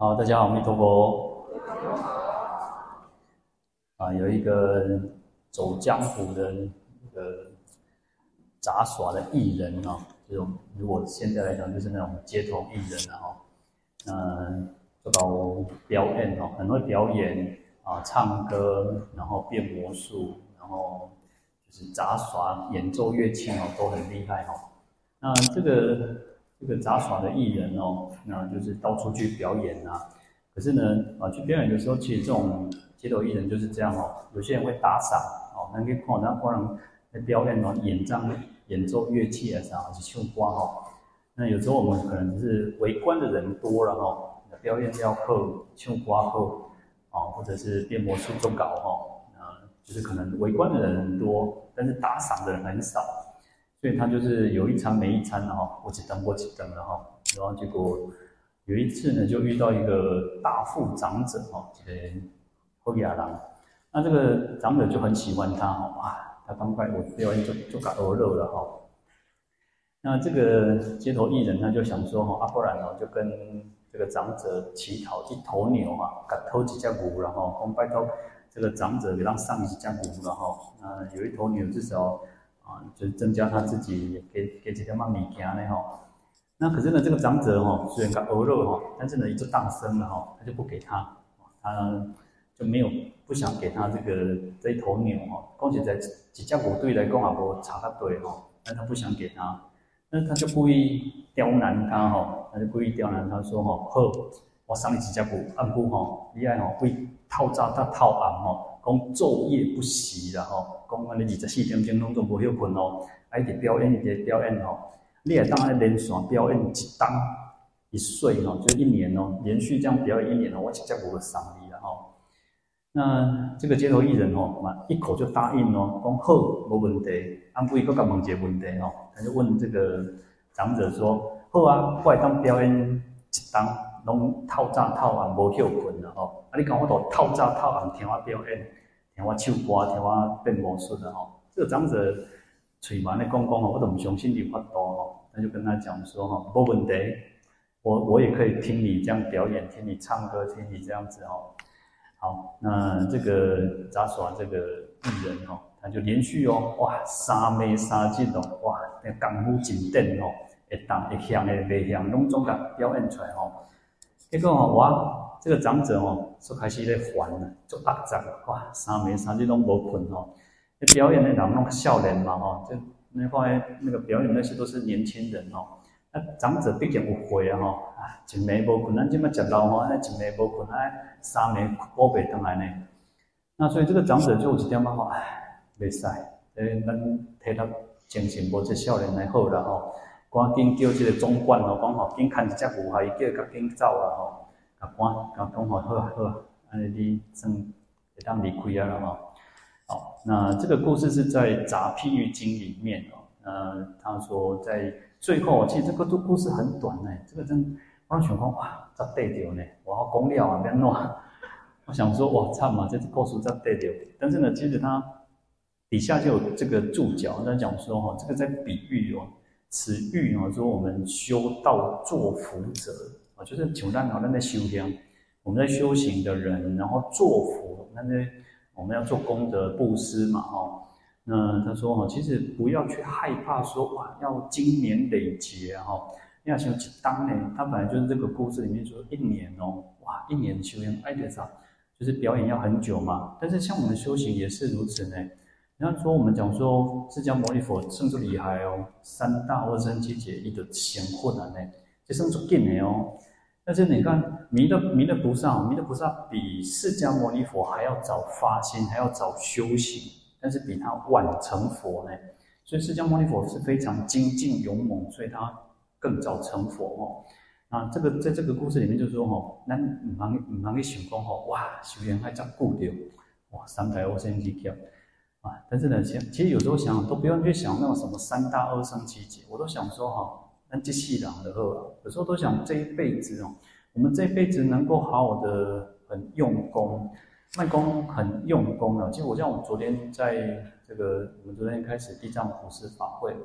[0.00, 1.44] 好，大家好，阿弥陀佛。
[3.96, 4.96] 啊，有一个
[5.50, 7.50] 走江湖的那个
[8.60, 9.98] 杂耍的艺人啊，
[10.28, 13.34] 这种如果现在来讲，就是那种街头艺人啊，
[14.06, 14.72] 嗯，
[15.02, 21.10] 做到表演哦，很会表演啊，唱歌，然后变魔术，然后
[21.68, 24.54] 就是杂耍、演奏乐器哦，都很厉害哈。
[25.18, 26.27] 那这个。
[26.60, 30.08] 这个杂耍的艺人哦，那就是到处去表演啊。
[30.54, 30.82] 可是呢，
[31.20, 34.10] 啊，去表演的时候，其实这种街头艺人就是这样哦。
[34.34, 35.18] 有些人会打赏
[35.54, 36.76] 哦，那可以看那可能
[37.12, 38.28] 在表演哦，演唱、
[38.66, 40.84] 演奏乐器啊啥，是唱歌哈。
[41.36, 45.24] 那有时候我们可能是围观的人多了哈，表演要好，
[45.76, 46.72] 唱歌好
[47.10, 53.00] 啊，或者是变魔术做搞哈，啊，就是可能围观的人很多，但是打赏的人很少。
[53.80, 57.00] 所以他就是有一餐没一餐的哈，我只等我只等了哈，
[57.36, 58.10] 然后结果
[58.64, 62.20] 有一次呢，就遇到一个大腹长者哈，这个
[62.80, 63.40] 后亚郎，
[63.92, 68.66] 那这个长者就很喜欢他哈，哇，他赶快我表演就就搞鹅肉了哈。
[70.00, 73.30] 那这个街头艺人他就想说哈，啊不然哦，就跟
[73.92, 78.08] 这个长者乞讨一头牛啊，给偷几只牛然后，我拜托
[78.50, 82.20] 这个长者给他上几只牛然后，那有一头牛至少。
[82.68, 86.00] 啊，就增加他自己给给几条嘛米钱呢哈。
[86.58, 91.16] 那可是呢，这个长者哈，虽然他鹅肉哈，但是呢，一直当生了哈，他就不给他，
[91.62, 92.06] 他
[92.58, 92.90] 就没有
[93.26, 95.48] 不想给他这个这一头牛哈。
[95.56, 95.96] 况且在
[96.30, 99.58] 几家部队来讲啊，不差他对哈，但他不想给他，
[100.10, 104.12] 那他就故意刁难他哈，他就故意刁难他说哈，好，
[104.66, 108.64] 我送你几家部暗部哈，你爱哈会套扎他套暗哈。
[108.88, 114.78] 讲昼夜不息啦吼，讲安尼二十四点钟拢都无休困哦，啊一直表演一直表演吼，
[115.24, 117.10] 你也当安连续表演一当
[117.90, 122.14] 一岁吼，就一年哦，连续这样表演一年哦，我直接无个赏你了吼。
[122.92, 126.34] 那这个街头艺人吼，嘛一口就答应哦，讲好
[126.70, 130.02] 无问题，安不伊个甲问一个问题吼，他就问这个
[130.54, 133.02] 长者说，好啊，我来当表演
[133.34, 133.68] 一当，
[134.06, 138.66] 拢透早透晚无休困吼，啊你讲我都透早透晚听我表演。
[139.14, 141.40] 听我唱歌，听我变魔术的吼。
[141.52, 142.14] 这个长者
[142.80, 145.28] 嘴巴咧讲讲吼，我都唔相信你法度吼。
[145.34, 146.92] 他就跟他讲说哈，没问题，
[147.82, 151.50] 我我也可以听你这样表演，听你唱歌，听你这样子哦。
[152.20, 154.56] 好，那这个杂耍这个
[155.02, 160.30] 艺人哦，他就连续哦，哇，三暝三日哦，哇，那功夫真顶哦，
[160.70, 163.50] 会动会响的袂响，拢总甲表演出来吼。
[164.30, 165.27] 结果吼我。
[165.40, 170.28] 这个长者哦，就开始在烦了，就压榨了，哇，三暝三日拢无困哦。
[170.80, 172.76] 那表演的人拢少年嘛吼，就
[173.12, 175.78] 那块那个表演那些都是年轻人哦。
[176.12, 177.66] 那长者毕竟有岁啊吼，
[177.96, 182.64] 啊，一暝无困，咱这么食老吼，那一暝无困，哎，三暝过不回来呢。
[183.56, 185.20] 那所以这个长者就有一点嘛吼，哎，
[185.78, 186.06] 袂使，
[186.56, 186.98] 诶，咱
[187.40, 187.66] 替他
[188.06, 189.94] 精神无这少年来好了吼，
[190.30, 194.47] 赶紧叫这个总管哦，讲吼，紧看一只牛，还叫赶紧走了吼。
[194.78, 196.34] 啊，关啊，讲好，好，好，
[196.70, 199.18] 安尼你算会当离开啊了嘛？
[199.86, 203.18] 好，那这个故事是在《杂譬喻经》里面哦。
[203.42, 207.10] 呃，他说在最后，其实这个故故事很短呢。
[207.26, 209.62] 这个真，我想讲哇，咋对掉呢？
[209.84, 210.94] 我要讲了啊，别弄。
[211.86, 213.90] 我想说哇，差嘛，这个故事咋对掉？
[214.18, 215.02] 但是呢，其实他
[215.88, 219.26] 底下就有这个注脚在讲说哈，这个在比喻哦，
[219.70, 222.92] 此喻哦，说我们修道作福者。
[223.38, 224.98] 啊，就是求蛋好，那在修行，
[225.42, 228.28] 我们在修行的人，然后做佛，那在
[228.74, 230.84] 我们要做功德布施嘛，哈。
[231.24, 236.00] 那他说哈，其实不要去害怕说哇，要经年累劫哈，
[236.44, 241.46] 要修几当年，他本来就是这个故事里面说一年哦，哇，一年修行爱得啥，
[242.00, 243.36] 就是表演要很久嘛。
[243.40, 245.16] 但是像我们修行也是如此呢。
[245.76, 251.56] 然后说我们讲说释迦牟尼佛甚至厉害哦，三大阿僧只劫一的显混了呢，
[252.06, 253.18] 就算足紧的哦。
[253.68, 260.10] 但是你看，弥勒弥勒菩萨，弥勒菩萨比释迦牟尼佛还要早发心，还要早修行，
[260.40, 262.16] 但是比他晚成佛呢。
[262.64, 265.54] 所以释迦牟尼佛是非常精进勇猛，所以他
[265.98, 267.28] 更早成佛哦。
[267.68, 272.90] 那这个在这个故事里面就说哦，那唔能唔能去想讲吼，哇，修行还真固掉，
[273.50, 274.70] 哇，三大阿僧只劫
[275.42, 275.50] 啊。
[275.70, 280.47] 但是呢，其其实有时候想都不用去想那种什么三大阿僧只劫，我都想说哈。
[280.70, 281.60] 那这世人的话，
[282.04, 283.54] 有时候都想这一辈子哦，
[283.92, 287.10] 我们这一辈子能够好好的很用功，
[287.56, 289.10] 卖功很用功了。
[289.10, 293.40] 其实我像我昨天在这个，我们昨天开始地藏普施法会嘛，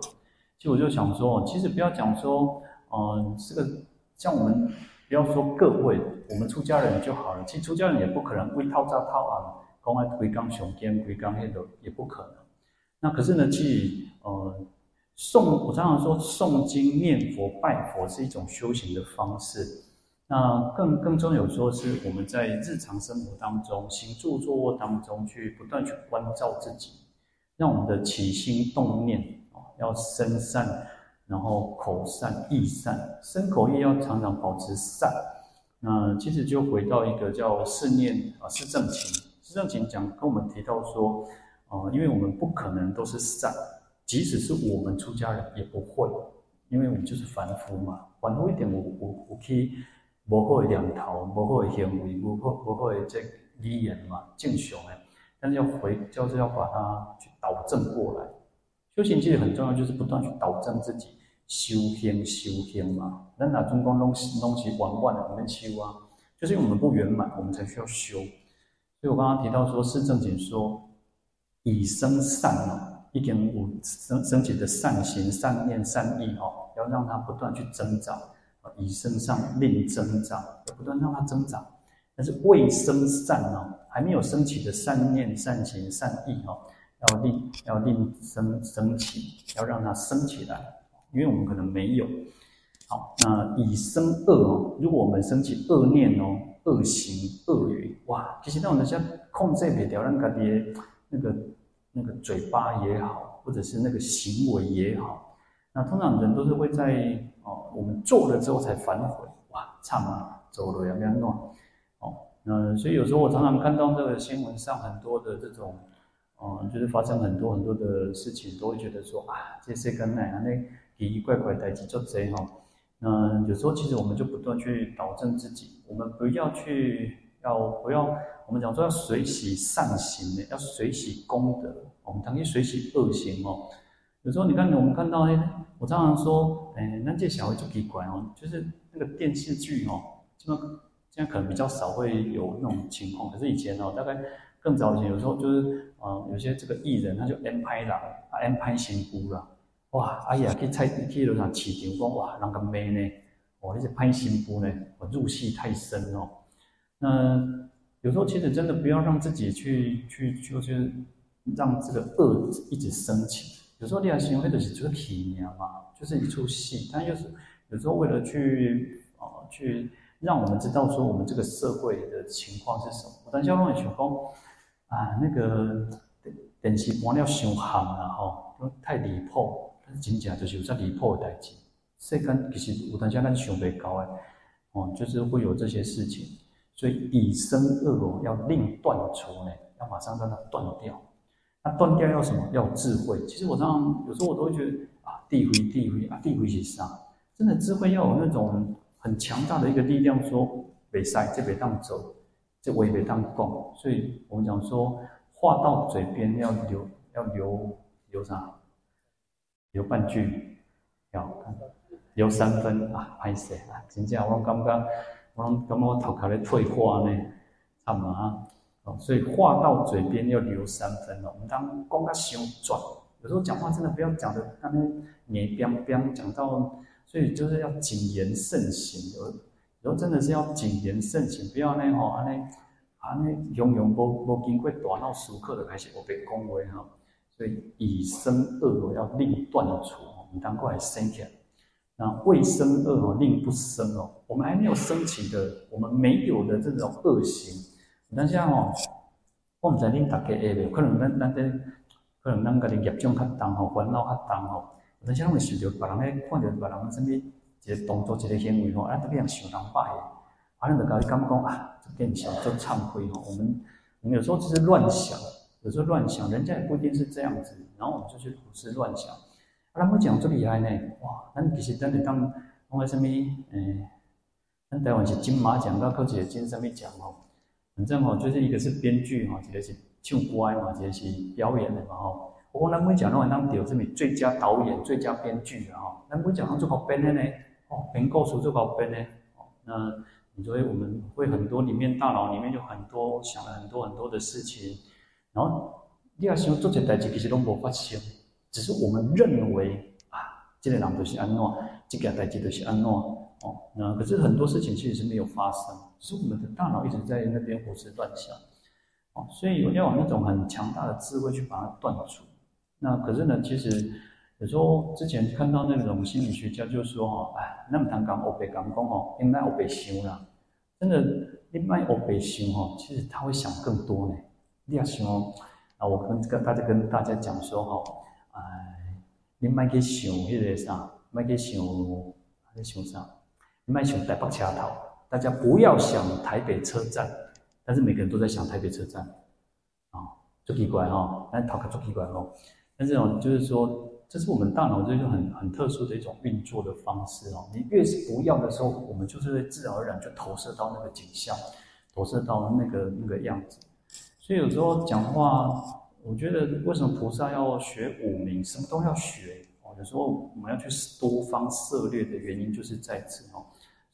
[0.58, 2.62] 其实我就想说，其实不要讲说，
[2.92, 3.70] 嗯、呃，这个
[4.18, 4.68] 像我们
[5.08, 6.00] 不要说各位，
[6.30, 7.44] 我们出家人就好了。
[7.46, 9.36] 其实出家人也不可能为套扎套啊，
[9.81, 12.36] 公安回刚雄坚回刚黑的也不可能。
[13.00, 14.56] 那可是呢，去呃
[15.18, 19.83] 诵，我常常说诵经念佛拜佛是一种修行的方式。
[20.27, 26.92] 那更更重要说是我们在日常生活当中行住坐卧当中去不断去关照自己，
[27.57, 29.19] 让我们的起心动念
[29.51, 30.88] 啊要身善，
[31.27, 35.13] 然后口善意善，身口意要常常保持善。
[35.80, 39.12] 那其实就回到一个叫四念啊四正勤，
[39.42, 41.27] 四正勤讲跟我们提到说。
[41.69, 43.51] 哦，因为我们不可能都是善，
[44.05, 46.09] 即使是我们出家人也不会，
[46.69, 48.05] 因为我们就是凡夫嘛。
[48.19, 49.71] 凡夫一点，我我我可以
[50.27, 53.19] 不会两头，不会行为，不会不会这
[53.59, 54.97] 语言嘛，正常诶。
[55.39, 58.27] 但是要回，就是要把它去导正过来。
[58.95, 61.07] 修行其实很重要，就是不断去导正自己，
[61.47, 63.27] 修行修行嘛。
[63.38, 65.95] 那哪中光东西东西玩玩的，我们修啊，
[66.39, 68.19] 就是因为我们不圆满，我们才需要修。
[69.01, 70.89] 所以我刚刚提到说，四正经说。
[71.65, 78.18] 以生善哦，一点五升升起的善行、善念、善意哦，要让它不断去增长
[78.62, 80.44] 啊，以生上令增长，
[80.75, 81.63] 不断让它增长。
[82.15, 86.57] 但是未生善哦，还没有升起的善念、善行、善意哦，
[87.07, 90.60] 要令要令生升起，要让它升起来，
[91.13, 92.07] 因为我们可能没有。
[92.88, 99.00] 好，那以生恶哦，如果我们升起恶念哦、恶行、恶语，哇，其实那种人家
[99.30, 100.74] 控制不了，让自己
[101.10, 101.31] 那个。
[101.95, 105.38] 那个嘴巴也好，或者是那个行为也好，
[105.72, 111.31] 那通常人都是会在哦，我们做了之后才反悔，哇，唱啊，走了要不要弄？
[112.00, 115.78] 哦，那所以有时候我常常看到这个新闻上很多的这种，
[116.38, 120.51] 哦，就是发生很多很多的事情，都会觉得说啊，这些跟那那
[120.98, 122.50] 奇奇怪怪代志做贼哈。
[122.98, 127.19] 那有时候其实我们就不断去导正自己，我们不要去。
[127.44, 128.18] 要不要？
[128.45, 131.74] 我们讲说要随喜善行的，要随喜功德。
[132.04, 133.69] 我们当心随喜恶行哦。
[134.24, 140.01] 有时候你看，我们看到哎，我常常说，哎，那这小孩就奇怪哦，就是那个电视剧哦，
[140.38, 140.62] 现在
[141.10, 143.31] 现在可能比较少会有那种情况。
[143.31, 144.18] 可是以前哦，大概
[144.60, 148.01] 更早以前，有时候就是啊，有些这个艺人他就安排啦，
[148.31, 149.48] 安拍新妇啦，
[149.92, 153.12] 哇，哎呀，去菜去楼上市场讲哇，人个妹呢，
[153.62, 156.30] 哇，那些拍新妇呢，我入戏太深哦。
[157.03, 157.69] 那
[158.00, 160.89] 有时候其实真的不要让自己去去就是
[161.57, 163.61] 让这个恶一直升起。
[163.79, 166.89] 有时候你要行为的是这个体验嘛，就是一出戏。
[166.94, 167.25] 但又是
[167.69, 169.91] 有时候为了去啊去
[170.21, 173.11] 让我们知道说我们这个社会的情况是什么。
[173.25, 174.15] 我等下问小峰
[174.88, 175.89] 啊，那个
[176.61, 181.51] 电视播了伤行了哈，太离谱，但是真正就是有这离谱的代志。
[182.00, 184.09] 世间其实有当下咱想袂到的
[184.71, 186.25] 哦，就是会有这些事情。
[186.75, 191.00] 所以以生恶哦，要令断除呢，要马上让它断掉。
[191.64, 192.46] 那断掉要什么？
[192.52, 193.25] 要智慧。
[193.25, 197.00] 其实我常常有时候我都会觉得啊，地慧地慧啊，地慧是啥？
[197.38, 202.14] 真的智慧要有那种很强大的一个力量说，说别塞这别当走，
[202.62, 203.36] 这我也别当讲。
[203.75, 205.00] 所以我们讲说
[205.34, 207.77] 话到嘴边要留要留
[208.10, 208.51] 留啥？
[209.72, 210.58] 留半句，
[211.12, 211.44] 要
[212.15, 214.86] 留三分啊，歹势啊，真正我刚刚。
[215.36, 217.18] 我感觉我头壳咧退化呢，
[217.86, 218.48] 差不多啊。
[218.84, 221.32] 哦，所以话到嘴边要留三分哦。
[221.34, 222.80] 我们当讲甲伤转，
[223.22, 229.20] 有时候讲话真的不要讲的那边黏边边，讲到，所以就是要谨言慎行。
[229.20, 229.32] 有，有
[229.84, 232.44] 时候真的是要谨言慎行，不要呢吼安尼
[232.98, 236.86] 安尼庸庸无无经过大脑思考就开始我被恭维哈。
[237.36, 239.96] 所以以生恶要令断除，
[240.34, 241.30] 你当过来生起来。
[241.95, 244.09] 那未生恶哦，令不生哦。
[244.25, 247.53] 我们还没有升起的，我们没有的这种恶行。
[248.15, 248.71] 等下哦，
[249.59, 251.41] 我们在恁大家下面，可能咱咱这
[252.21, 254.69] 可能咱个的业障较重吼，烦恼较重吼。
[255.05, 260.03] 等下我们想到别人咧，看到别人什么一个动作、一个行为吼，啊，特别像想人坏的，
[260.59, 263.21] 反正就感觉讲啊，就变成做忏悔吼。
[263.29, 263.62] 我们
[264.01, 265.19] 我们有时候就是乱想，
[265.62, 269.13] 有时候乱想，人家也不一定是这样子，然后我们就去胡思乱想。
[269.74, 270.70] 啊，咱要讲这么厉害呢？
[271.01, 272.22] 哇，咱其实咱是当
[272.70, 273.06] 讲个什么？
[273.06, 273.89] 诶、欸，
[274.70, 277.15] 咱台湾是金马奖，到考一个金什么奖吼？
[277.75, 282.34] 反正吼，就是一个是编剧吼，一个是唱歌嘛，一个是表演的嘛吼。
[282.51, 286.01] 不过咱每讲拢会当得什么最佳导演、最佳编剧啊吼。
[286.08, 287.22] 咱每讲拢做好编的呢，
[287.70, 288.98] 哦，编故事做好编的。
[289.36, 294.77] 哦，那所以我们会很多里面大脑里面有很多想了很多很多的事情，
[295.34, 295.74] 然后
[296.18, 298.00] 你要想做这代志，其实拢无发生。
[298.53, 308.33] 只是我们认为啊，这个人就是安诺，这个代志就是安诺，哦，那可是很多事情其实是没有发生，是我们的大脑一直在那边胡思乱想，
[309.13, 312.24] 哦，所以要有那种很强大的智慧去把它断除。
[312.77, 313.91] 那可是呢，其实
[314.38, 320.24] 有时候之前看到那种心理学家就说哦，哎，那么谈讲欧北讲讲哦，应该欧北想啦，
[320.79, 321.03] 真的，
[321.50, 324.15] 你卖欧北想哦，其实他会想更多呢。
[324.65, 325.07] 你要想
[325.77, 327.83] 啊，我跟跟大家跟大家讲说哦，
[328.34, 328.42] 哎，
[329.40, 331.66] 你卖去想迄个啥，卖去想，
[332.44, 333.10] 还是想啥？
[333.66, 334.70] 你卖想台北车头，
[335.10, 337.10] 大家不要想台北车站，
[337.63, 339.02] 但是每个人都在想台北车站，
[339.92, 340.00] 啊，
[340.46, 342.34] 就奇怪哈，那头壳就奇怪哦。
[342.75, 347.48] 但这种就是说，这是我们大脑这就很很特殊的一种运作的方式哦。
[347.54, 351.36] 你越是不要的时候，我们就是会自然而然就投射到那个景象，
[351.94, 353.60] 投射到那个那个样子。
[354.20, 355.63] 所以有时候讲话，
[356.03, 359.74] 我觉得为什么菩萨要学五明，什么都要学哦。
[359.77, 360.67] 有时候我们要去
[361.00, 363.45] 多方涉猎的原因就是在此哦。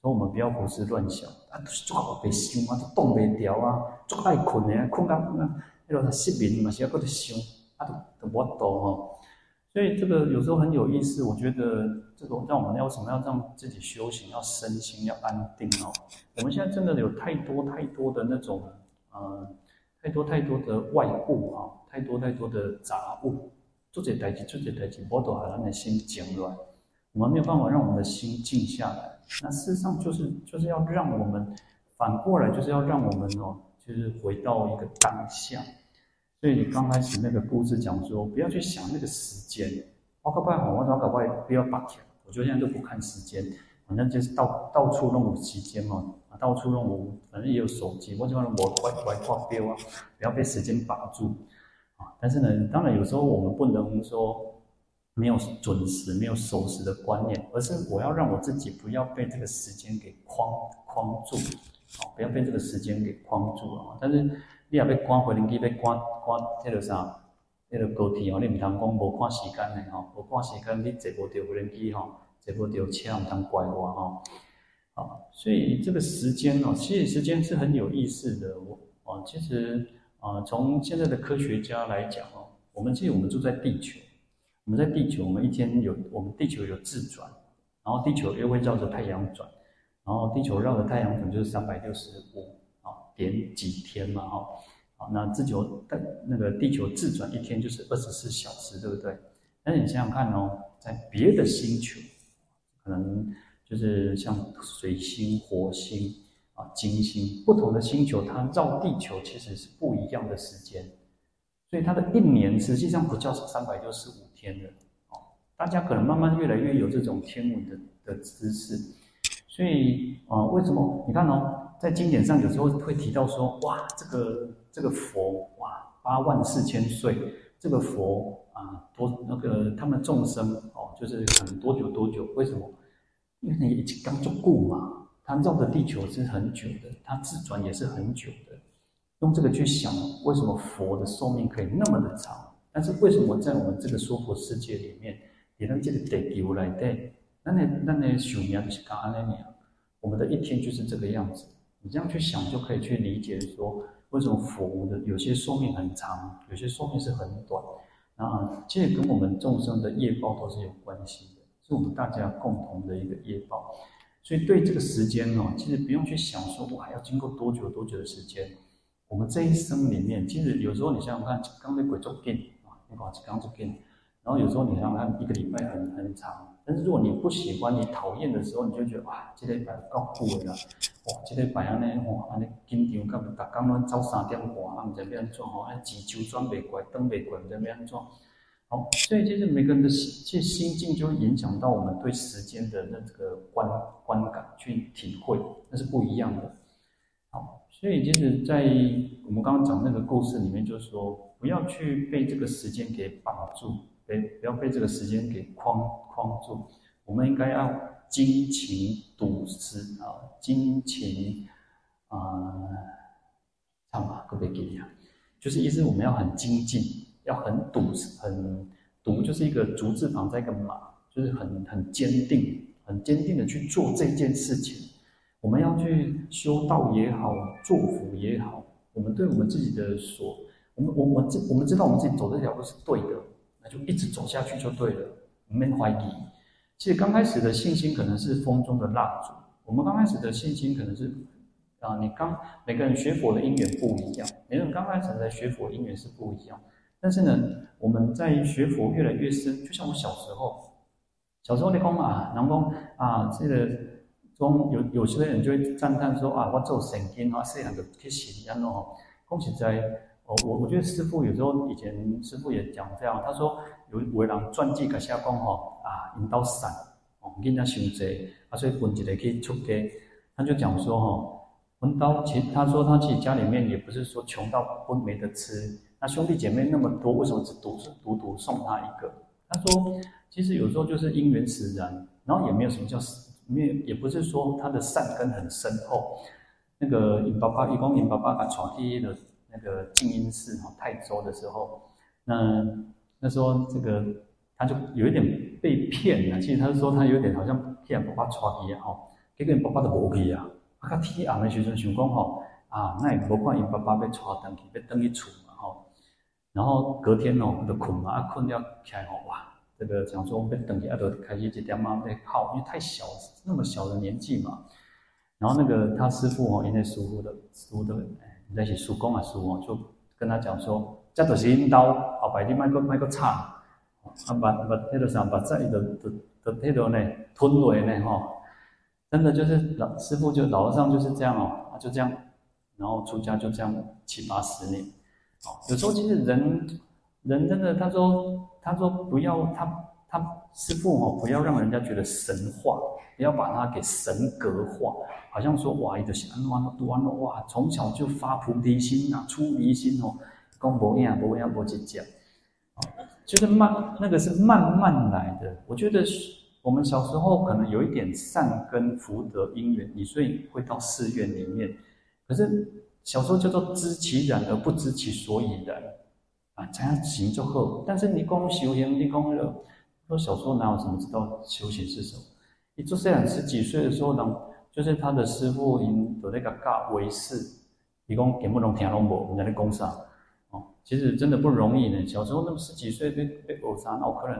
[0.01, 5.55] 所以我们不要胡思乱想啊，都是做好被想啊，都动不了啊，做爱困的啊，困到那
[5.87, 7.37] 那个失眠嘛，是要搁在想。
[7.77, 7.87] 啊
[8.19, 9.09] 都都不懂哦，
[9.71, 11.23] 所以这个有时候很有意思。
[11.23, 15.89] 我觉得这个让我们要什么要让自己修行，要身心要安定哦。
[16.35, 18.61] 我们现在真的有太多太多的那种
[19.13, 19.47] 呃，
[20.01, 23.51] 太多太多的外物啊，太多太多的杂物，
[23.91, 26.55] 做这代志做这代志，我都让的心静乱。
[27.11, 29.19] 我们没有办法让我们的心静下来。
[29.43, 31.55] 那事实上就是就是要让我们
[31.97, 35.61] 反过来，就是要让我们哦，就是回到一个当下。
[36.39, 39.83] 所以你刚开始那个故事讲说，不要去想那个时间。
[40.21, 42.01] 我搞不好，我搞不好不要把钱。
[42.25, 43.43] 我觉得现在都不看时间，
[43.89, 49.75] 反正就是到到处弄有时间嘛，啊，到处弄有，反正也有手机，我就让我乖乖挂标啊，
[50.17, 51.35] 不要被时间绑住
[51.97, 52.13] 啊。
[52.21, 54.61] 但是呢，当然有时候我们不能说
[55.15, 60.47] 没有准时、没有守时的观念，而是我要让我自己不要被这个时间给框
[60.85, 63.97] 框住，啊，不要被这个时间给框住啊。
[63.99, 64.39] 但是。
[64.71, 65.97] 你也要赶回轮机，被赶赶
[66.63, 67.19] 迄个啥，
[67.71, 72.11] 迄个高铁哦，你唔通讲无看时间的吼，无看时间你坐无到回轮机吼，
[72.53, 74.23] 坐无到车唔通怪我吼。
[74.95, 78.59] 啊，所以这个时间哦，其实时间是很有意思的。
[78.59, 79.87] 我啊，其实
[80.19, 83.99] 啊，从现在的科学家来讲哦，我们其实我们住在地球，
[84.65, 87.29] 我们在地球，我们一天有我们地球有自转，
[87.83, 89.49] 然后地球又会绕着太阳转，
[90.05, 92.91] 然后地球绕着太阳转就是三百六十五啊。
[93.15, 94.47] 点几天嘛，哈，
[94.97, 99.17] 好，那地球的那个地球自转一天就是二十四小时，对不对？
[99.63, 101.99] 但是你想想看哦，在别的星球，
[102.89, 103.31] 可能
[103.63, 106.11] 就是像水星、火星
[106.55, 110.83] 啊、金星，不同的星球，它绕地球其实是不一样的时间，
[111.69, 114.67] 所以它的一年实际上不叫三百六十五天的
[115.09, 115.21] 哦。
[115.55, 118.75] 大家可能慢慢越来越有这种天文的的知识，
[119.47, 121.05] 所以啊，为什么？
[121.07, 121.67] 你看哦。
[121.79, 127.17] 在经典上有时候会提到说，哇，这个这个佛哇八万四千岁，
[127.57, 132.25] 这个佛啊多那个他们众生哦，就是可能多久多久？
[132.35, 132.69] 为什么？
[133.41, 138.57] 因为你已经刚做过嘛，他绕的地球是很久的，他自转也是很久的。
[139.19, 139.93] 用这个去想，
[140.23, 142.35] 为什么佛的寿命可以那么的长？
[142.71, 145.17] 但是为什么在我们这个娑婆世界里面，
[145.57, 147.13] 也能这个地球来对？
[147.43, 149.37] 那那那那寿命就是刚安那，
[150.01, 151.45] 我们的一天就是这个样子。
[151.81, 157.63] 你这样去想，就可以去理解说，为什么佛的有些寿命很长，有些寿命是很短。
[158.15, 161.38] 那这也跟我们众生的业报都是有关系，
[161.69, 163.75] 是我们大家共同的一个业报。
[164.23, 168.49] 所以对这个时间呢，其实不用去想说，我还要经过多久多久的时间。
[169.07, 172.35] 我们这一生里面，其实有时候你想想看，刚才鬼做变
[172.65, 173.69] 啊，你讲刚做变，
[174.23, 176.57] 然后有时候你想想看，一个礼拜很很长。
[176.65, 183.33] 但是如果你不喜欢、你讨厌的时候，你就觉得哇，这个礼拜够苦的啦，哇，这个礼拜安尼哇，安尼紧张，干嘛？
[183.35, 187.97] 逐工拢走三点半，啊，毋知要安怎吼，啊，钱周转袂过，转袂过，毋知要安怎。
[188.69, 193.67] 好，所以其实每个人的心，其实心境就会影响到我们对时间的那这个观
[194.05, 196.55] 观感去体会，那是不一样的。
[197.31, 198.63] 好，所以就是，在
[199.25, 203.85] 我们刚刚讲那个故事里面，就是说，不要去被这个时间给绑住。
[204.39, 206.65] 不要被这个时间给框框住，
[207.05, 211.47] 我们应该要精勤笃思啊，精勤
[212.07, 212.17] 啊，
[213.91, 214.89] 唱吧，可不可以给你啊？
[215.39, 216.81] 就是意思我们要很精进，
[217.29, 218.67] 要很笃，很
[219.03, 220.75] 笃，就是一个竹字旁再一个马，
[221.13, 224.89] 就是很很坚定，很坚定的去做这件事情。
[225.39, 230.37] 我们要去修道也好，做福也好，我们对我们自己的所，
[230.73, 233.21] 我们我们知我们知道我们自己走这条路是对的。
[233.61, 235.07] 那就一直走下去就对了，
[235.47, 235.95] 没怀疑。
[236.77, 239.33] 其实刚开始的信心可能是风中的蜡烛，
[239.65, 241.13] 我们刚开始的信心可能是
[241.79, 246.59] 啊，你刚每个人学佛的因缘不一样，每个人刚开始在学佛因缘是不一样。
[247.01, 247.39] 但是呢，
[247.77, 250.69] 我们在学佛越来越深，就像我小时候，
[251.43, 253.69] 小时候你讲啊，人讲啊，这个
[254.35, 258.85] 中有有些人就会赞叹说啊，我做神经啊，细汉就去学安喏。
[259.29, 259.81] 讲实在，
[260.25, 263.57] 我我我觉得师父有时候以前师父也讲这样，他说
[263.93, 266.69] 有有人传记给下讲吼啊，引导散
[267.21, 269.89] 哦，囡仔伤济，啊，所以分一个去出家，
[270.35, 271.47] 他就讲说吼，
[271.79, 275.79] 分到其实他说他自己家里面也不是说穷到不没得吃。
[276.01, 279.11] 那兄弟姐妹那么多，为什么只独独独送他一个？
[279.49, 282.97] 他说，其实有时候就是因缘使然，然后也没有什么叫
[283.47, 286.19] 没有，也不是说他的善根很深厚。
[286.77, 289.13] 那个尹爸爸，一公尹爸爸把传递的
[289.51, 291.81] 那个静音寺哈泰州的时候，
[292.23, 292.65] 那
[293.19, 294.01] 那时候这个
[294.55, 295.21] 他就有一点
[295.61, 296.39] 被骗了。
[296.39, 298.97] 其实他是说他有点好像骗爸爸传递哈，
[299.37, 300.47] 结果爸爸都无去啊，
[300.79, 305.29] 啊，天暗的时阵想讲吼啊，那也无看尹爸爸要传登去，要登去厝。
[306.53, 313.05] 然后隔天哦，就困嘛，啊困了起来哦，哇，这个讲说我们等一下都开始一点嘛在靠，因为太小，
[313.45, 314.65] 那么小的年纪嘛。
[315.37, 317.95] 然后那个他师父哦，因为师父的师父的，
[318.51, 319.77] 那些叔公啊叔哦，就
[320.17, 323.63] 跟他讲说，这都是引导，后摆你卖个卖个差，
[324.01, 326.09] 啊把把那个啥把在的的
[326.43, 328.27] 的那个呢吞落来呢哈，
[329.09, 332.11] 真的就是老师傅就老和尚就是这样哦，就这样，
[332.75, 333.73] 然后出家就这样
[334.05, 334.83] 七八十年。
[335.69, 336.67] 有时候其实人，
[337.23, 339.65] 人真的，他说，他说不要他
[340.09, 340.19] 他
[340.53, 342.77] 师父哦，不要让人家觉得神化，
[343.15, 344.93] 不要把他给神格化，
[345.31, 350.13] 好像说哇，一个是安完了，读完了哇，从小就发菩提心啊，出离心哦，
[350.57, 352.03] 公婆一样，不要不去讲，
[352.73, 352.83] 啊，
[353.25, 355.55] 就是慢，那个是慢慢来的。
[355.67, 356.03] 我觉得
[356.61, 361.73] 我们小时候可能有一点善根福德因缘，你所以会到寺院里面，
[362.27, 362.73] 可是。
[363.09, 365.81] 小时候叫做知其然而不知其所以然，
[366.53, 367.83] 啊，这样行就好。
[367.87, 369.51] 但是你讲修行，你讲了，
[370.07, 372.21] 说小时候哪有什么知道修行是什么？
[372.75, 374.23] 你做这样十几岁的时候呢，
[374.71, 377.33] 就是他的师傅因的那个教为师，
[378.05, 379.15] 你讲给不能听懂不？
[379.15, 379.87] 我们在讲啥？
[380.51, 382.05] 哦，其实真的不容易呢。
[382.05, 384.37] 小时候那么十几岁被被偶啥脑壳人，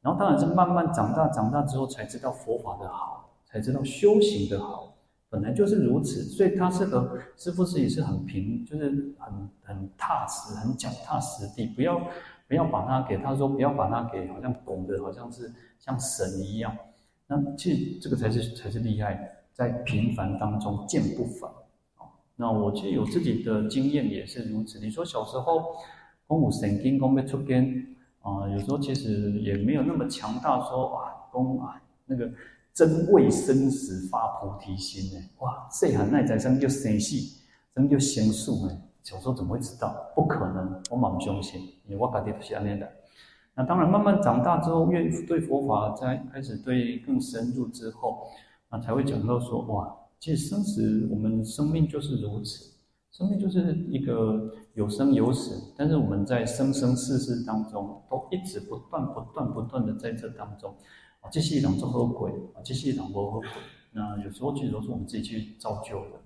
[0.00, 4.95] 然后当然是慢慢长大，长大之后才知道佛法的好，才知道修行的好。
[5.36, 8.86] 本来就是如此，所以他是和师父自己是很平，就是
[9.18, 11.66] 很很踏实，很脚踏实地。
[11.66, 12.00] 不要
[12.48, 16.74] 不要把他给他说，不要把他给好像拱得好像是像神一样。
[17.26, 21.50] 那其实这个才是才是厉害，在平凡当中见不凡。
[22.36, 24.78] 那我其实有自己的经验也是如此。
[24.78, 25.76] 你说小时候
[26.26, 32.30] 公武神经公被出边啊，有时候其实也没有那么强大说，说啊公啊那个。
[32.76, 35.26] 真为生死发菩提心呢？
[35.38, 35.66] 哇！
[35.72, 37.16] 谁还耐在生就生死，
[37.74, 38.78] 生就生死呢？
[39.02, 40.12] 小时候怎么会知道？
[40.14, 41.58] 不可能，我满不相信，
[41.98, 42.86] 我家里都是这样的。
[43.54, 48.26] 那当然，慢慢长大之后，越对佛法在开始对更深入之后，
[48.70, 52.72] 那才会讲到说：哇，其实生死，我们生命就是如此，
[53.10, 60.74] 生命就是一个有生有死，但是我们在生生世世当中，都一直不断、不断、不断的在这当中。
[61.30, 63.48] 这是一种做恶鬼啊，这是一种魔恶鬼。
[63.92, 66.20] 那有时候其实都是我们自己去造就的。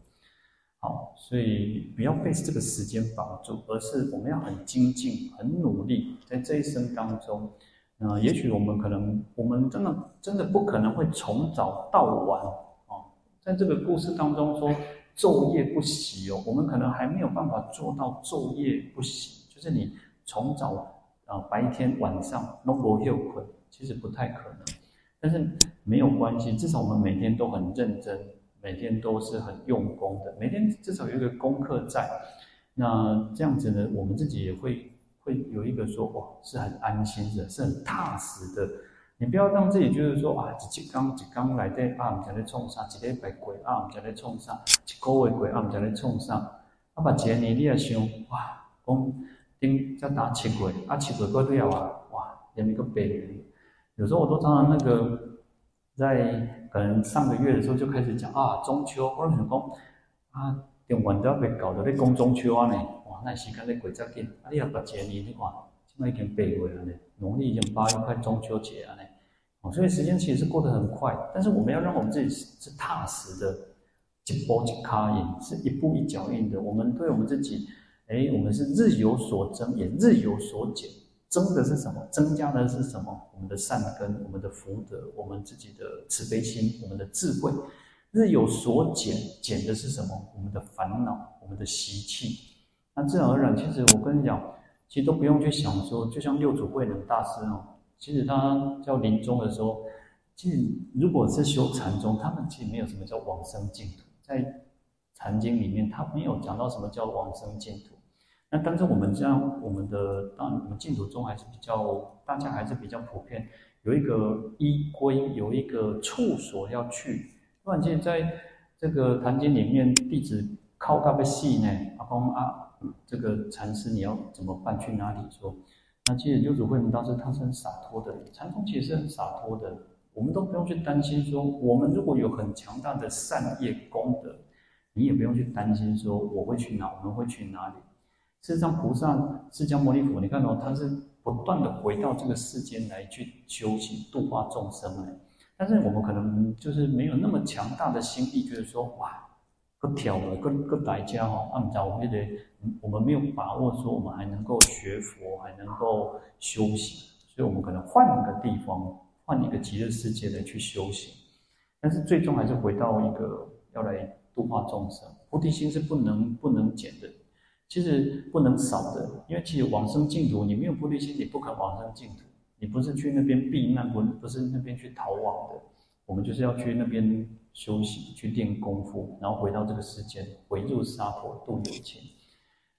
[0.83, 7.53] 好，所以不要被这个时间绑住，而是我们要很精进、很努力，在这一生当中，
[7.99, 12.43] 那也许我们可能，我们真的真的不可能会从早到晚
[12.87, 14.75] 啊，在这个故事当中说
[15.15, 19.93] 昼夜不息哦，我们可能还没有办法做到昼夜不息，就是你
[20.25, 24.59] 从早啊白天晚上都不会困，其实不太可能。
[25.21, 25.51] 但是
[25.85, 28.19] 没有关系，至少我们每天都很认真，
[28.63, 32.09] 每天都是很用功的，每天至少有一个功课在。
[32.75, 38.67] 那这样子呢，我们自己也会会有一个说，哇，是很安心的，是很踏实的。
[39.19, 42.87] 你不要让自己就是说，啊，一刚一刚来的啊，我们在冲啥？
[42.87, 44.59] 一礼拜过啊，我们在冲啥？
[44.87, 46.37] 一个月过啊，我们在冲啥？
[46.95, 49.13] 啊，把前年你也想，哇，讲
[49.59, 53.45] 顶再打七个月，啊，七个月过了啊，哇，连一个八月。
[54.01, 55.21] 有时候我都常常那个，
[55.95, 59.59] 在可能上个月的时候就开始讲啊，中秋，我想讲
[60.31, 62.75] 啊，电玩都要被搞得在讲中秋啊呢，
[63.11, 65.43] 哇，那时间在过这紧，啊，你也把节日你看，
[65.85, 69.03] 现在已经八月了呢，农历已经八月快中秋节了呢，
[69.61, 73.55] 哦，所以时间其实是过得很快，但是我们要让我们自己是踏实的，
[74.35, 77.69] 一步一脚印，是一步一脚印的，我们对我们自己，
[78.07, 80.89] 哎，我们是日有所增，也日有所减。
[81.31, 82.07] 增的是什么？
[82.11, 83.19] 增加的是什么？
[83.33, 87.51] 我们的善根，我们的福德，我们自己的慈悲心，我们的智慧。
[88.11, 90.33] 日有所减，减的是什么？
[90.35, 92.57] 我们的烦恼，我们的习气。
[92.93, 94.43] 那自然而然，其实我跟你讲，
[94.89, 97.65] 其实都不用去想说，就像六祖慧能大师哦，
[98.01, 99.85] 其实他叫临终的时候，
[100.35, 104.45] 其实如果是修禅宗，他们其实没有什么叫往生净土，在
[105.15, 107.90] 禅经里面，他没有讲到什么叫往生净土。
[108.53, 113.49] 那但是我们这样，我们的当我们净土宗还是比较，大家还是比较普遍，
[113.83, 117.31] 有一个依归，有一个处所要去。
[117.63, 118.33] 突然，其实在
[118.77, 120.45] 这个坛经里面，弟子
[120.79, 122.75] 靠他的戏呢，阿公啊，
[123.07, 124.77] 这个禅师你要怎么办？
[124.81, 125.55] 去哪里说？
[126.07, 129.77] 那其实六祖慧能当时他是很洒脱的，禅宗其实是很洒脱的，
[130.13, 134.35] 我们都不用去担心说，我们如果有很强大的善业功德，
[134.95, 137.75] 你也不用去担心说我会去哪，我们会去哪里。
[138.43, 140.89] 事实上，菩萨释迦牟尼佛，你看到、哦、他是
[141.23, 145.21] 不断的回到这个世间来去修行度化众生的。
[145.59, 149.29] 但是我们可能就是没有那么强大的心力，觉得说哇，
[149.79, 152.17] 不挑了，更更大家哦，按照我们的，
[152.81, 161.13] 我们没有把握说我们还能够学佛，还能够修行，所以我们可能换一个地方，换一个极乐世界来去修行。
[161.79, 167.09] 但是最终还是回到一个要来度化众生，菩提心是不能不能减的。
[167.71, 172.25] 其实不能少的，因为其实往生净土，你没有菩提心，你不可往生净土。
[172.59, 175.63] 你不是去那边避难，不不是那边去逃亡的。
[176.05, 182.03] 我们就是要去那边修行，去练功夫，然后回到这个世间，回入沙婆度有情。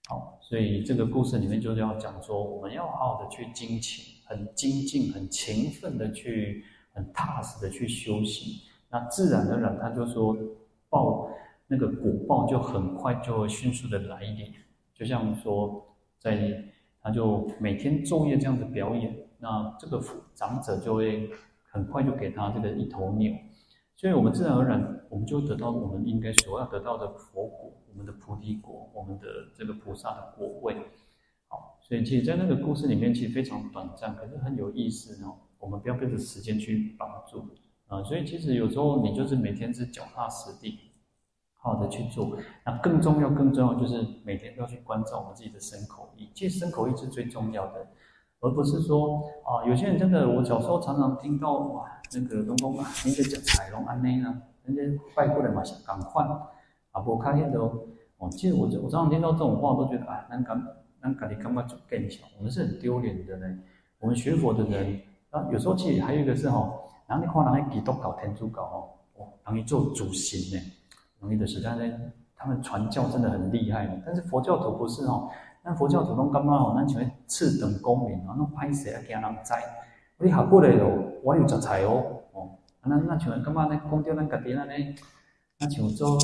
[0.09, 8.59] 好，所以这个故事里面就是要讲说，我们要好好的去精勤，很精进、很勤奋的去，很踏实的去修行。
[8.89, 10.37] 那自然而然，他就说
[10.89, 11.29] 报
[11.67, 14.53] 那个果报就很快就会迅速的来临。
[15.01, 15.83] 就像说，
[16.19, 16.63] 在
[17.01, 19.99] 他就每天昼夜这样子表演，那这个
[20.35, 21.27] 长者就会
[21.71, 23.33] 很快就给他这个一头牛，
[23.95, 29.25] 所以我们自然而然，我们就得到我们应该所要得到的佛果，我们的菩提果，我们的
[29.57, 30.75] 这个菩萨的果位。
[31.47, 35.35] 好，所以其实，在那个故事里面，其实非常短暂，可是很有意思哦。
[35.57, 37.43] 我们不要被这时间去绑住
[37.87, 40.90] 啊，所以其实有时候你就是每天是脚踏实地。
[41.63, 46.27] 好的去做，那更重要、更重要就是每天都要去关照我们自己的身口意。
[46.33, 47.87] 其实身口意是最重要的，
[48.39, 54.81] 而不是说啊，有些人真的，我小时候常常听到哇，那个东东啊，人家讲彩龙安内啊，人家
[55.15, 56.25] 拜过来嘛，想赶快
[56.91, 58.29] 啊，不看见的哦。
[58.31, 60.67] 其实我我常常听到这种话，都觉得啊，那敢
[60.99, 63.45] 那敢你干嘛就更小，我们是很丢脸的呢。
[63.99, 66.73] 我们学佛的人啊，有时候其实还有一个是哈，
[67.05, 70.65] 然后你看人家基督教、天主教哦，哦，让你做主神呢。
[71.21, 71.97] 容易的是，但是
[72.35, 74.01] 他们传教真的很厉害。
[74.05, 75.29] 但是佛教徒不是哦，
[75.63, 76.73] 那佛教徒都干嘛哦？
[76.75, 79.01] 那请问次等公民啊，那拍谁啊？
[79.07, 79.61] 给人摘？
[80.17, 82.03] 我你好过来哦，我有食材哦，
[82.33, 82.49] 哦，
[82.83, 83.79] 那那请问干嘛呢？
[83.89, 84.71] 公掉那个点啊呢？
[85.59, 86.17] 那请问说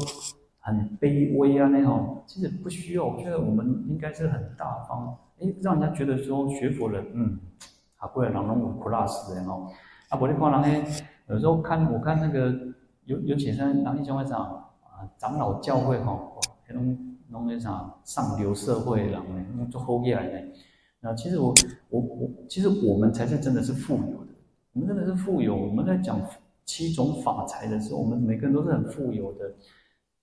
[0.59, 3.05] 很卑微啊那哦，其实不需要。
[3.05, 7.39] 我觉得我们应该是很大方，诶，让人家觉得说学佛人，嗯，
[7.97, 9.67] 好过来人拢有苦辣死的哦。
[10.09, 12.51] 啊，不你看人诶，有时候看我看那个
[13.05, 14.25] 有有学生，然后一讲会
[15.17, 16.19] 长老教会哈，
[16.69, 20.43] 那种那啥上流社会人呢，那做后业来的。
[20.99, 21.53] 那其实我
[21.89, 24.33] 我我，其实我们才是真的是富有的。
[24.73, 25.55] 我们真的是富有。
[25.55, 26.19] 我们在讲
[26.65, 29.53] 七种法财的时候，我们每个人都是很富有的。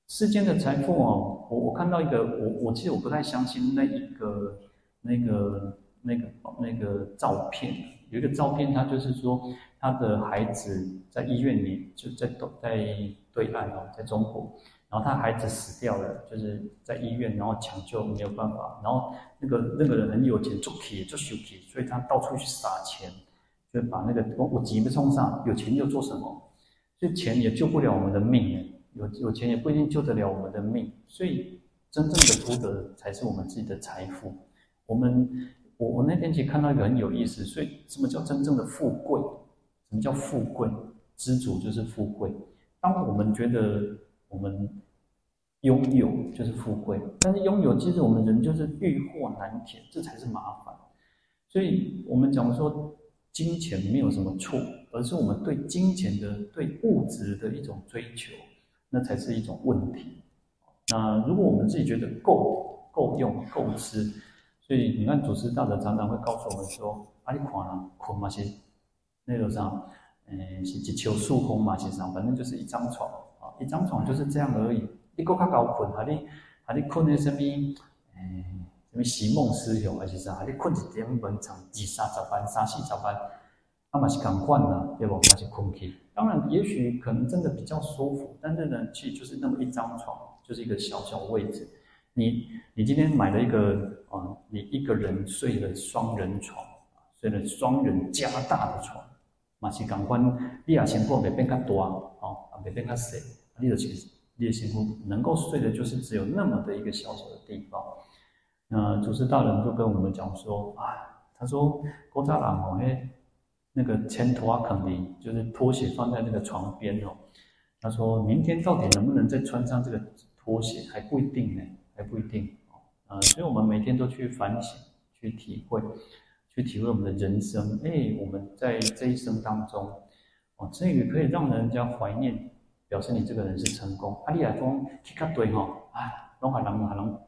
[0.07, 4.59] 世间的财富哦，我我看到一个，我我其实我不太相信那一个
[5.01, 6.29] 那个那个
[6.61, 7.75] 那个照片。
[8.11, 9.41] 有一个照片，他就是说
[9.85, 12.27] 他的孩子在医院里，就在
[12.63, 13.15] 在。
[13.35, 14.57] 对岸哦，在中国，
[14.89, 23.11] 然后他孩子死掉了，就是在医院，然后抢救没有办法，然后那个那个人很有钱，做铁做手铁，所以他到处去撒钱，
[23.73, 26.41] 就把那个我我急不冲上，有钱就做什么，
[27.01, 34.33] 所以钱也救不了我们的命，有有钱也不一定救得了我们的命，所以真正的福德才是我们自己的财富。
[34.87, 35.29] 我们
[35.77, 39.21] 我我那天其实看到一个很有意思，所以什么叫真正的富贵？
[39.95, 40.69] 什么叫富贵？
[41.17, 42.35] 知足就是富贵。
[42.81, 44.69] 当我们觉得我们
[45.61, 50.75] 拥有就是富贵，但是拥有其实我们人就是欲壑难填，这才是麻烦。
[51.49, 52.93] 所以我们讲说
[53.31, 54.59] 金钱没有什么错，
[54.91, 58.35] 而是我们对金钱的对物质的一种追求，
[58.91, 60.19] 那才是一种问题。
[60.89, 64.13] 那如果我们自己觉得够够用够吃，
[64.61, 68.43] 所以你看祖师大德常常会告诉我们说：“阿里垮了，困嘛些
[69.25, 69.71] 那个啥。”
[70.27, 73.07] 诶，是一树数空嘛，其实反正就是一张床
[73.41, 74.83] 啊，一张床就是这样而已。
[75.17, 76.27] 你搁较高困，还你
[76.65, 77.39] 还你困在什么？
[77.39, 78.45] 诶，
[78.91, 80.37] 什么席梦思乡还是啥？
[80.37, 83.15] 还你困一点门床，二三十班、三四十班，
[83.91, 85.17] 啊嘛是共款啦，对不？
[85.17, 85.95] 嘛是困去。
[86.15, 91.69] 当然，也许可能真的比较舒服，但是呢，其实就是那么一张床，就是一个小小位置。
[92.15, 96.65] 你你今天买了一个啊、呃，你一个人睡了双人床，
[97.21, 99.04] 睡了双人加大的床，
[99.65, 100.23] 嘛是讲翻，
[100.67, 101.75] 你也辛苦没变较大
[102.21, 103.17] 哦，没变较细，
[103.59, 107.83] 你的其实你的辛苦能够睡的就是只有那么的一个小小的地方。
[108.69, 110.85] 那主持大人就跟我们讲说啊，
[111.39, 113.09] 他说古早人哦，嘿。
[113.77, 117.11] 那个前拖啊，肯定就是拖鞋放在那个床边哦。
[117.81, 120.01] 他说明天到底能不能再穿上这个
[120.39, 121.63] 拖鞋，还不一定呢，
[121.97, 122.79] 还不一定哦。
[123.09, 124.79] 啊，所以我们每天都去反省，
[125.13, 125.83] 去体会，
[126.55, 127.81] 去体会我们的人生。
[127.85, 129.91] 哎，我们在这一生当中，
[130.57, 132.51] 哦，这个可以让人家怀念，
[132.89, 134.23] 表示你这个人是成功。
[134.27, 135.63] 阿里亚公去卡对哈，
[135.93, 137.19] 啊，拢还能还能，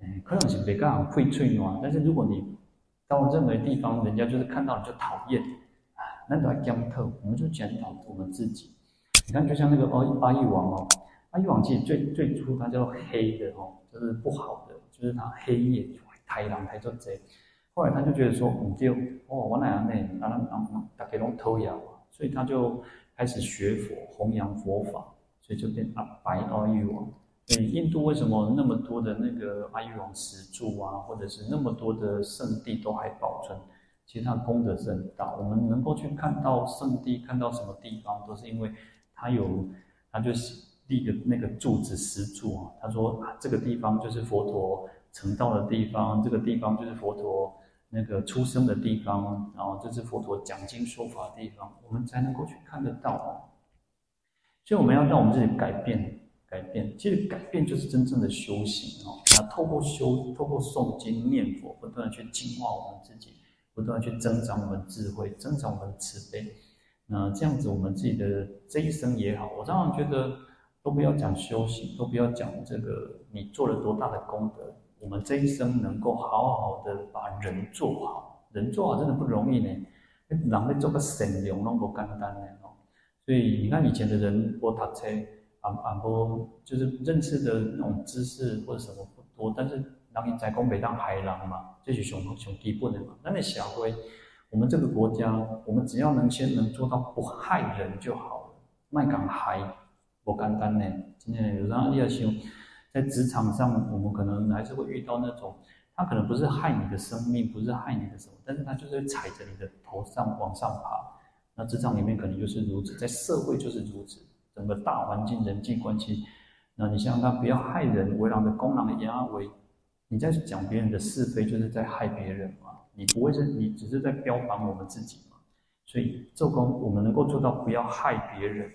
[0.00, 2.56] 嗯，可能是别个人会吹牛，但是如果你
[3.08, 5.42] 到任何地方，人家就是看到你就讨厌。
[6.32, 8.72] 那都要检讨，我们就检讨我们自己。
[9.26, 10.88] 你看，就像那个哦阿育王哦，
[11.30, 15.88] 阿育王其实最最初它叫黑的哦，就是不好的，就是它黑夜
[16.24, 17.20] 太狼太做贼。
[17.80, 18.90] 后来他就觉得说，唔对，
[19.26, 19.94] 哦，我哪样呢？
[20.18, 21.72] 哪能哪大家拢偷呀？
[22.10, 22.78] 所以他就
[23.16, 25.02] 开始学佛，弘扬佛法，
[25.40, 27.10] 所以就变阿白阿育王。
[27.46, 33.58] 所以印度为什么那么多的那个阿育王石柱啊，或者是那么多的圣地都还保存？
[34.04, 38.70] 其实它功德是很大，我们能够去看到圣地，看到什么地方，都是因为
[39.14, 39.64] 它有，
[40.12, 42.70] 它就是立个那个柱子石柱啊。
[42.82, 47.56] 他说啊，这个地方就是佛陀成道的地方，这个地方就是佛陀
[47.90, 53.28] 那个出生的地方，然后这是佛陀讲经说法的地方，我们才能够去看得到哦。
[54.64, 59.20] 所以我们要让我们自己改变，改变，其实改变就是真正的修行哦。
[59.36, 63.34] 那透过修，透过诵经念佛，不断的去净化我们自己。
[63.72, 66.44] 不断的去增长我们智慧，增长我们慈悲。
[67.06, 70.36] 那这样子，我们自己的这一生也好，我常常觉得，
[70.82, 74.74] 都不要讲修行，都不要讲这个你做了多大的功德。
[75.00, 79.86] 我们这一生能够好好的把人做好，人做好真的不容易呢。
[80.28, 82.40] 人要做个善良，那么简单呢。
[83.26, 85.06] 所以你看以前的人，我读册，
[85.60, 89.82] 啊啊不，就是认识的那种知识或者什么不多，但是。
[90.12, 93.14] 让你在讲袂当海狼嘛，这是上上基本的嘛。
[93.22, 93.94] 那你社会，
[94.50, 95.32] 我们这个国家，
[95.64, 98.54] 我们只要能先能做到不害人就好了。
[98.88, 99.60] 卖讲害，
[100.24, 100.84] 不简单呢。
[101.16, 102.28] 今天有时候你要想，
[102.92, 105.54] 在职场上，我们可能还是会遇到那种，
[105.94, 111.00] 他可能不是害你的生命，不是害你的什么，但是他就是踩着你的头上往上爬。
[111.54, 114.20] 那职场里面可能就是如此，在社会就是如此，
[114.54, 116.24] 整个大环境人际关系，
[116.74, 119.48] 那你想想看不要害人，为人的功能的压为。
[120.08, 122.70] 你在讲别人的是非，就是在害别人嘛？
[122.94, 125.36] 你不会是，你只是在标榜我们自己嘛？
[125.86, 128.68] 所以做工，我们能够做到不要害别人，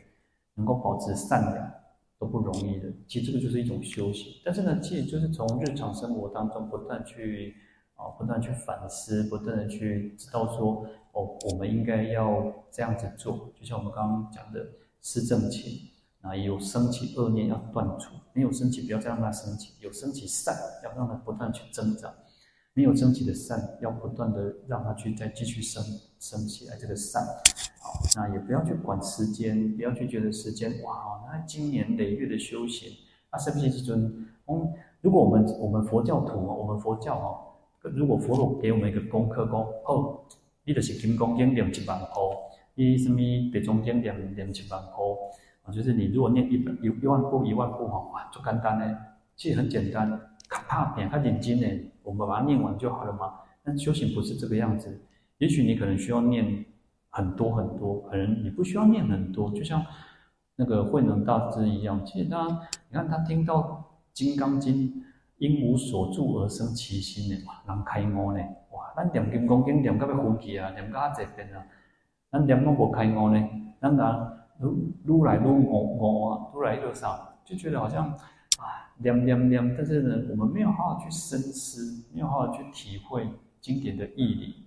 [0.54, 1.72] 能够保持善良，
[2.20, 2.92] 都不容易的。
[3.08, 4.34] 其实这个就是一种修行。
[4.44, 7.56] 但是呢，其实就是从日常生活当中不断去
[7.96, 13.52] 啊，不断去反思，不断的去知道说，哦，我们应该要这样子做。
[13.60, 14.66] 就像我们刚刚讲的，
[15.02, 15.92] 思正勤。
[16.22, 22.12] 啊，有升起恶念要断除，没有升起不要再让它升起；有升起善要让它不断去增长，
[22.74, 25.84] 没有升起的善要不断的让它去再继续升
[26.20, 26.76] 升起来。
[26.78, 27.24] 这个善，
[28.16, 32.92] 那也不要去管时间，不要去觉得时间哇，那经年累月的修行，
[33.32, 34.28] 那，是不是这尊？
[34.48, 40.20] 嗯，如果我们我们佛教徒，我们佛教哦，如果佛陀给我们一个功课，讲哦，
[40.64, 42.36] 你就是金刚经念一万部，
[42.76, 45.18] 你什么地藏经念念一万部。
[45.74, 48.98] 就是你如果念一本一一万部一万部哈，哇，就简单呢，
[49.36, 50.08] 其实很简单，
[50.48, 51.68] 卡怕点看点经呢，
[52.04, 53.34] 我们把它念完就好了嘛。
[53.64, 55.02] 但修行不是这个样子，
[55.40, 56.64] 也许你可能需要念
[57.16, 59.84] 很多很多，可能你不需要念很多，就像
[60.58, 62.06] 那个慧能大师一样。
[62.06, 62.46] 其实他，
[62.90, 63.62] 你看他听到
[64.14, 64.76] 《金刚经》，
[65.38, 68.40] 因无所住而生其心呢，哇，能开悟呢，
[68.72, 71.64] 哇，咱念《金刚经》念到要昏去啊，念到这边啊，
[72.32, 73.50] 咱念拢无开悟呢，
[73.80, 74.32] 咱讲。
[74.60, 78.08] 撸撸来撸我我啊，撸来撸上，就觉得好像
[78.58, 83.28] 啊，念念念，但是呢，我们没有好好去深思，没有好好去体会
[83.60, 84.65] 经典的义理，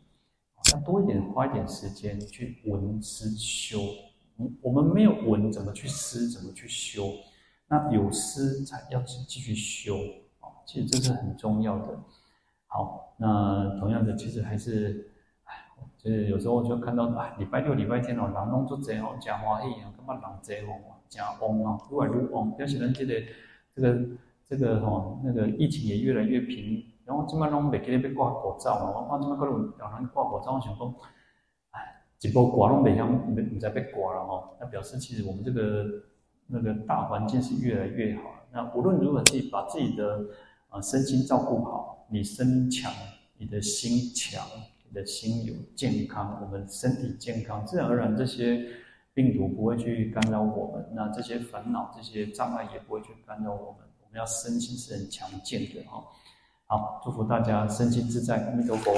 [0.73, 3.81] 要多一点，花一点时间去闻思修。
[4.63, 6.29] 我们没有闻，怎么去思？
[6.29, 7.11] 怎么去修？
[7.69, 9.97] 那有思才要继继续修
[10.41, 11.99] 啊，其实这是很重要的。
[12.67, 15.13] 好，那同样的，其实还是。
[15.97, 22.57] 就是有时候就看到，哎，礼拜六、礼拜天哦，人拢做这哦，真欢喜啊，感觉人真旺，真旺啊，越来越旺。
[22.57, 23.15] 表示咱这个、
[23.75, 24.09] 这个、
[24.49, 26.85] 这个吼，那个疫情也越来越平。
[27.09, 30.95] 然后今麦拢袂记得要挂口罩嘛，我看今麦可能有人挂口罩，我想讲，
[31.71, 35.87] 哎，一波刮拢北乡，没你再被刮了哈，那表示其实我们这个
[36.47, 38.25] 那个大环境是越来越好。
[38.53, 40.21] 那无论如何，自己把自己的
[40.69, 42.93] 啊身心照顾好，你身强，
[43.39, 44.47] 你的心强，
[44.87, 48.67] 你的心有健康，我们身体健康，自然而然这些
[49.15, 53.89] 病毒不会去干扰我们，那这些烦恼、这些障碍也不会去干扰我们。
[54.03, 56.05] 我们要身心是很强健的哈。
[56.71, 58.93] 好，祝福大家身心自在，阿弥陀佛。